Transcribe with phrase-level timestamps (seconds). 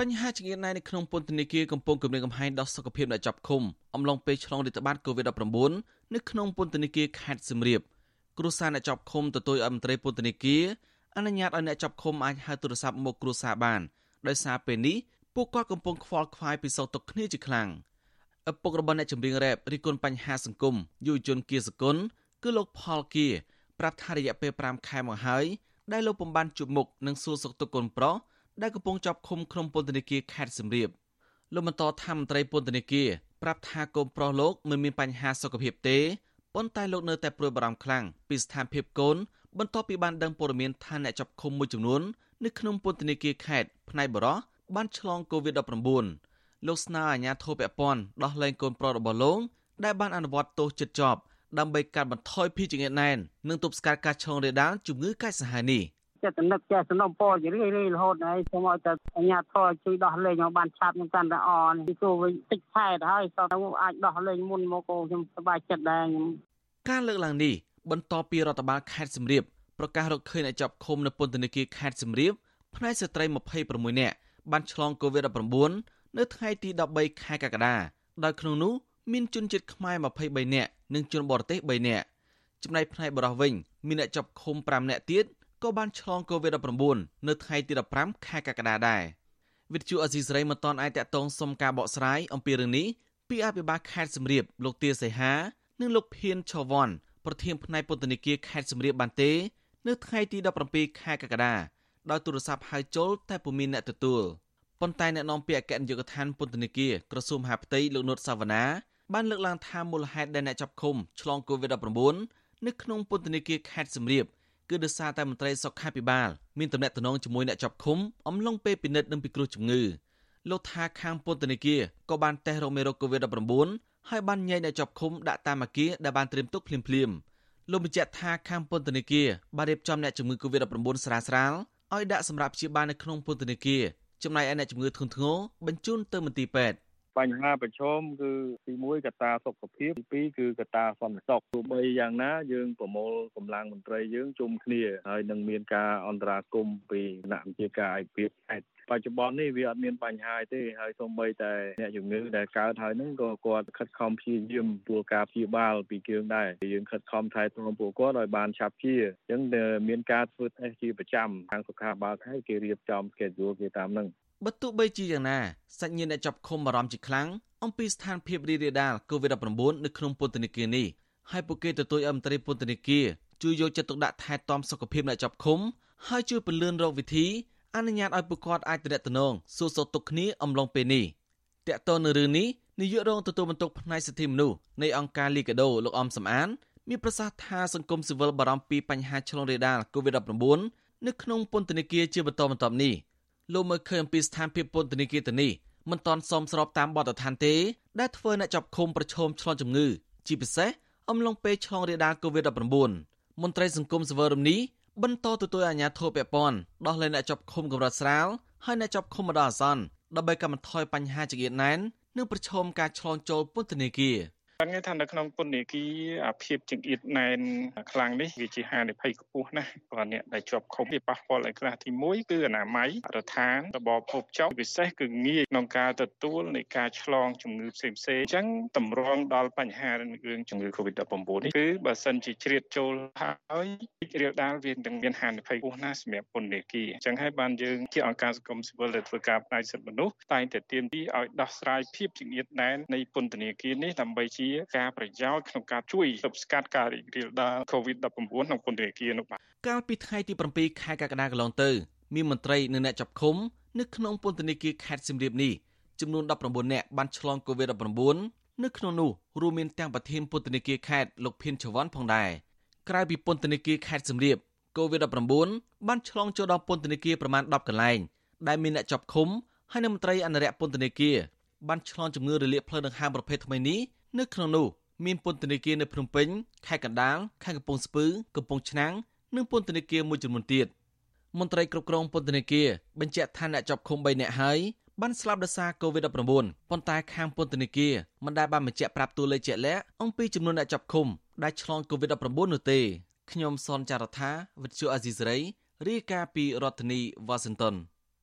[0.00, 3.62] បញ្ហាជំងឺណែនៅក្នុងពន្ធនាគារកំពុងគម្រាមកំហែងដល់សុខភាពអ្នកចាប់ឃុំ
[3.94, 7.80] អំឡុងពេលឆ្លងរាតត្បាត COVID-19 នៅក្នុងពន្ធនាគារខេត្តសៀមរាប
[8.38, 10.62] គ្រួសារអ្នកចាប់ឃុំទទូចឲ្យមន្ត្រីពន្ធនាគារ
[11.16, 13.80] អនុញ្ញាតឲ្យអ្នកចាប់ឃុំអាចហៅទូរស័ព្ទមកគ្រួសារបាន
[14.28, 14.96] ដោយសារពេលនេះ
[15.34, 17.68] ពួកគាត់កំពុងខ្វល់ខ្វាយពីសោកទុក្ខគ្នាជាខ្លាំង
[18.50, 20.74] ឪពុករបស់អ្នកចម្រៀងរ៉េបរិះគន់បញ្ហាសង្គម
[21.06, 21.96] យុវជនគៀសកុន
[22.42, 23.26] គឺលោកផលគៀ
[23.78, 25.44] ប្រាប់ថារយៈពេល5ខែមកហើយ
[25.92, 28.16] ដែលលោកពំបានជួបមុខនឹងសួរសុខទុក្ខកូនប្រុស
[28.62, 30.88] ដែលកំពុងជាប់ឃុំក្នុងពន្ធនាគារខេត្តសៀមរាប
[31.54, 33.08] លោកបន្តថាមន្ត្រីពន្ធនាគារ
[33.42, 35.98] ប្រាប់ថាកូនប្រុសលោកមិនមានបញ្ហាសុខភាពទេ
[36.54, 39.16] ប៉ុន្តែលោកនៅតែព្រួយបារម្ភខ្លាំងពីស្ថានភាពកូន
[39.58, 42.02] បន្ទាប់ពីបានដឹងព័ត៌មានថាអ្នកចាប់ឃុំមួយចំនួន
[42.44, 44.38] នៅក្នុងពន្ធនាគារខេត្តផ្នែកបរោះ
[44.74, 49.38] បានឆ្លង COVID-19 លោកស្នើអាជ្ញាធរពាក់ព័ន្ធដោះលែងកូនប្រុសរបស់លោក
[49.84, 51.20] ដែលបានអនុវត្តទោសចិត្តចប់
[51.58, 53.18] ដើម្បីកាត់បន្ថយភីចង្អៀតណែន
[53.48, 55.82] និងទប់ស្កាត់ការឆ្លងរាលដាលជំងឺកាចសាហាវនេះ
[56.22, 63.44] ចិត្តនឹកចេះសំណពរជារឿយៗរហូតហើយសូមឲ្យតែអាជ្ញាធរជួយដោះលែងឲ្យបានឆាប់នឹងកាន់តែអរនេះគឺវិញតិចខែទៅហើយតើ
[63.82, 66.26] អាចដោះលែងមុនមកខ្ញុំសប្បាយចិត្តដែរខ្ញុំ
[66.88, 67.54] ការលើកឡើងនេះ
[67.90, 69.42] បន្ទាប់ពីរដ្ឋបាលខេត្តសៀមរាប
[69.78, 72.32] ប្រកាសរកឃើញអ្នកចាប់ឃុំនៅពន្ធនាគារខេត្តសៀមរាប
[72.76, 73.24] ផ្នែកស្ត្រី
[73.62, 74.16] 26នាក់
[74.52, 75.72] បានឆ្លង COVID-19
[76.16, 77.74] នៅថ្ងៃទី13ខែកក្កដា
[78.24, 78.72] ដោយក្នុងនោះ
[79.12, 79.96] មានជនជាតិខ្មែរ
[80.26, 82.04] 23នាក់និងជនបរទេស3នាក់
[82.62, 83.52] ចំណែកផ្នែកបរោះវិញ
[83.86, 85.24] មានអ្នកចាប់ឃុំ5នាក់ទៀត
[85.62, 86.96] ក៏បានឆ្លង COVID-19
[87.28, 89.02] នៅថ្ងៃទី15ខែកក្កដាដែរ
[89.72, 92.86] វិទ្យុអេស៊ីសរ៉ៃមិនទាន់អាចតតងសុំការបកស្រាយអំពីរឿងនេះ
[93.28, 95.32] ពីអភិបាលខេត្តសៀមរាបលោកទាសីហា
[95.80, 96.88] និងលោកភៀនឆវ័ន
[97.24, 99.32] ប្រធានផ្នែកពន្ធនាគារខេត្តសៀមរាបបានទេ
[99.86, 100.38] នៅថ្ងៃទី
[100.70, 101.54] 17ខែកក្កដា
[102.10, 104.22] ដោយទូរស័ព្ទហៅចូលតែពុំមានអ្នកទទួល
[104.80, 108.64] ប៉ុន្តែអ្នកនាំពាក្យអគ្គនាយកដ្ឋានពន្ធនាគារក្រសួងមហាផ្ទៃលោកនុតសាវណ្ណា
[109.12, 114.26] បានលើកឡើងថាមូលហេតុដែលអ្នកចាប់ឃុំឆ្លង COVID-19 នៅក្នុងពន្ធនាគារខេត្តសៀមរាប
[114.68, 116.28] គឺដោយសារតែមន្ត្រីសុខាភិបាល
[116.58, 119.82] មានតំណែងតំណងជាមួយអ្នកចាប់ឃុំអំឡុងពេលពិនិត្យនិងពិគ្រោះជំងឺ
[120.50, 127.16] លោកថាខាងពន្ធនាគារក៏បានតេស្តរកមេរោគ COVID-19 ហើយបានញែកអ្នកចាប់ឃុំដាក់តាមអគារដែលបានត្រៀមទុកភ្លាមៗ
[127.70, 131.52] លោកបញ្ជាក់ថាខាងពន្ធនាគារបានរៀបចំអ្នកជំងឺ Covid-19 ស្រាលស្រាល
[131.94, 133.82] ឲ្យដាក់សម្រាប់ព្យាបាលនៅក្នុងពន្ធនាគារ
[134.22, 136.76] ចំណែកឯអ្នកជំងឺធ្ងន់ធ្ងរបញ្ជូនទៅមន្ទីរពេទ្យ
[137.18, 138.32] បញ្ហាប្រឈមគឺ
[138.66, 159.40] ទី1កត្តាសុខភាពទី2គឺកត្តាសន្តិសុខទោះបីយ៉ាងណាយើងប្រមូលកម្លាំងមន្ត្រីយើងជុំគ្នាហើយនឹងមានការអន្តរាគមន៍ពីគណៈវិជាការឯកភាពខេត្តបច្ចុប្បន្ននេះវាអត់មានបញ្ហាទេហើយសូម្បីតែអ្នកជំងឺដែលកើតហើយហ្នឹងក៏គាត់ខិតខំព្យាយាមទួលការព្យាបាលពីគ្រឿងដែរយើងខិតខំថែទាំពួកគាត់ឲ្យបានឆាប់ជាអញ្ចឹង
[159.88, 164.08] មានការធ្វើតេស្តជាប្រចាំខាងសុខាភិបាលខេត្តគេរៀបចំ schedule គេតាមហ្នឹង
[164.44, 165.38] បើទោះបីជាយ៉ាងណា
[165.80, 167.28] សាច់ញាតិអ្នកចាប់ឃុំបារម្ភជាខ្លាំង
[167.64, 170.86] អំពីស្ថានភាពរីករាលដាល COVID-19 នៅក្នុងពន្ធនាគារនេះ
[171.30, 173.06] ហើយពួកគេទទូចឲ្យមន្ត្រីពន្ធនាគារ
[173.42, 175.58] ជួយយកចិត្តទុកដាក់ថែទាំសុខភាពអ្នកចាប់ឃុំ
[176.06, 177.26] ហើយជួយពន្លឿនរកវិធី
[177.76, 181.04] អនុញ្ញាតឲ្យពួកគាត់អាចទំនាក់ទំនងសួរសុខទុក្ខគ្នាអំឡុងពេលនេះ
[181.66, 182.46] តកតនៅរឿងនេះ
[182.80, 186.48] នាយករងទទួលបន្ទុកផ្នែកសិទ្ធិមនុស្សនៃអង្គការលីកាដូលោកអំសំអាន
[186.88, 190.60] មានប្រសាសន៍ថាសង្គមស៊ីវិលបារម្ភពីបញ្ហាឆ្លងរាលដាល COVID-19
[191.06, 192.94] នៅក្នុងពន្ធនាគារជាបន្តបន្ទាប់នេះ
[193.52, 195.50] លោកមើលឃើញអំពីស្ថានភាពពន្ធនាគារទៅនេះ
[195.90, 197.54] មិនទាន់សមស្របតាមបទដ្ឋានទេ
[198.00, 199.86] ដែលធ្វើអ្នកចាប់ឃុំប្រឈមឆ្លងជំងឺ
[200.26, 200.70] ជាពិសេស
[201.10, 204.58] អំឡុងពេលឆ្លងរាលដាល COVID-19 មន្ត្រីសង្គមសវរមនេះ
[205.02, 208.26] បន្តទទួលអាជ្ញាធរពាក់ព័ន្ធដោះលែងអ្នកចាប់ឃុំកម្រិតស្រាល
[208.64, 209.82] ហើយអ្នកចាប់ឃុំម្ដងអាសន្ន
[210.16, 211.78] ដើម្បីកាត់បន្ថយបញ្ហាចង្អៀតណែន
[212.16, 214.16] និងប្រឈមការឆ្លងចូលពន្ធនាគារ
[214.62, 215.92] ថ្ងៃថានៅក្នុងពន្ធនាគារ
[216.26, 217.40] អាភាពចង្អៀតណែន
[217.90, 228.46] ខ្លាំងនេះវាជាហានិភ័យខ្ពស់ណាស់ព្រោះអ្នកដែលជាប់ឃុំវាប៉ះពាល់ឲ្យខ្លះទី1គឺអនាម័យរដ្ឋានរបបភពចុះពិសេសគឺងាយក្នុងការទទួលនៃការឆ្លងជំងឺផ្សេងផ្សេងអញ្ចឹង
[228.76, 233.68] តម្រង់ដល់បញ្ហារឿងជំងឺ Covid-19 នេះគឺបើសិនជាជ្រៀតចូលហើយ
[234.20, 244.45] រាលដាលវានឹងមានហានិភ័យខ្ពស់ណាស់សម្រាប់ពន្ធនាគារអញ្ចឹងហើយបានយើងជាអង្គការសង្គមស៊ីវិលដែលធ្វើការផ្នែកសិទ្ធិមនុស្សតែងតែទាមទារឲ្យដោះស្រាយភាពចង្អៀតណែននៃពន្ធនាគារនេះដើម្បីជា
[244.76, 251.70] ការប្រយោជន៍ក្នុងការជួយទប់ស្កាត់ការរីករាលដាល COVID-19 ក្នុងពន្ធនាគារនោះបាទកាលពីថ្ងៃទី7ខែកក្កដាកន្លងទៅ
[252.14, 253.36] មានមន្ត្រីនិងអ្នកចាប់ឃុំ
[253.78, 255.52] នៅក្នុងពន្ធនាគារខេត្តសៀមរាបនេះ
[256.00, 259.10] ចំនួន19នាក់បានឆ្លង COVID-19 នៅក្នុងនោះ
[259.40, 262.30] រួមមានទាំងប្រធានពន្ធនាគារខេត្តលោកភៀនចវ័នផងដែរ
[262.88, 264.38] ក្រៅពីពន្ធនាគារខេត្តសៀមរាប
[264.76, 267.98] COVID-19 បានឆ្លងចូលដល់ពន្ធនាគារប្រមាណ10កន្លែង
[268.48, 269.28] ដែលមានអ្នកចាប់ឃុំ
[269.72, 271.16] ហើយនិងមន្ត្រីអនុរិយពន្ធនាគារ
[271.68, 273.78] បានឆ្លងជំងឺរលាកភ្លើងដង្ហើមប្រភេទថ្មីនេះ
[274.18, 274.66] នៅក្នុងនោះ
[275.04, 276.28] មានពន្ធនាគារនៅភ្នំពេញ
[276.66, 278.04] ខេត្តកណ្ដាលខេត្តកំពង់ស្ពឺ
[278.36, 278.92] កំពង់ឆ្នាំង
[279.36, 280.66] និងពន្ធនាគារមួយចំនួនទៀត
[281.38, 282.68] មន្ត្រីគ្រប់គ្រងពន្ធនាគារ
[283.00, 284.58] បញ្ជាក់ថាអ្នកជាប់ឃុំ3នាក់ហើយ
[285.00, 286.08] បានស្លាប់ដោយសារ COVID-19
[286.70, 291.06] ប៉ុន្តែខាងពន្ធនាគារមិនដែលបានបញ្ជាក់ប្រាប់តួលេខជាក់លាក់អំពីចំនួនអ្នកជាប់ឃុំ
[291.42, 292.80] ដែលឆ្លង COVID-19 នោះទេ
[293.30, 294.30] ខ្ញុំសនចាររថា
[294.62, 295.38] វិទ្យុអាស៊ីសេរី
[295.88, 297.74] រាយការណ៍ពីរដ្ឋធានី Washington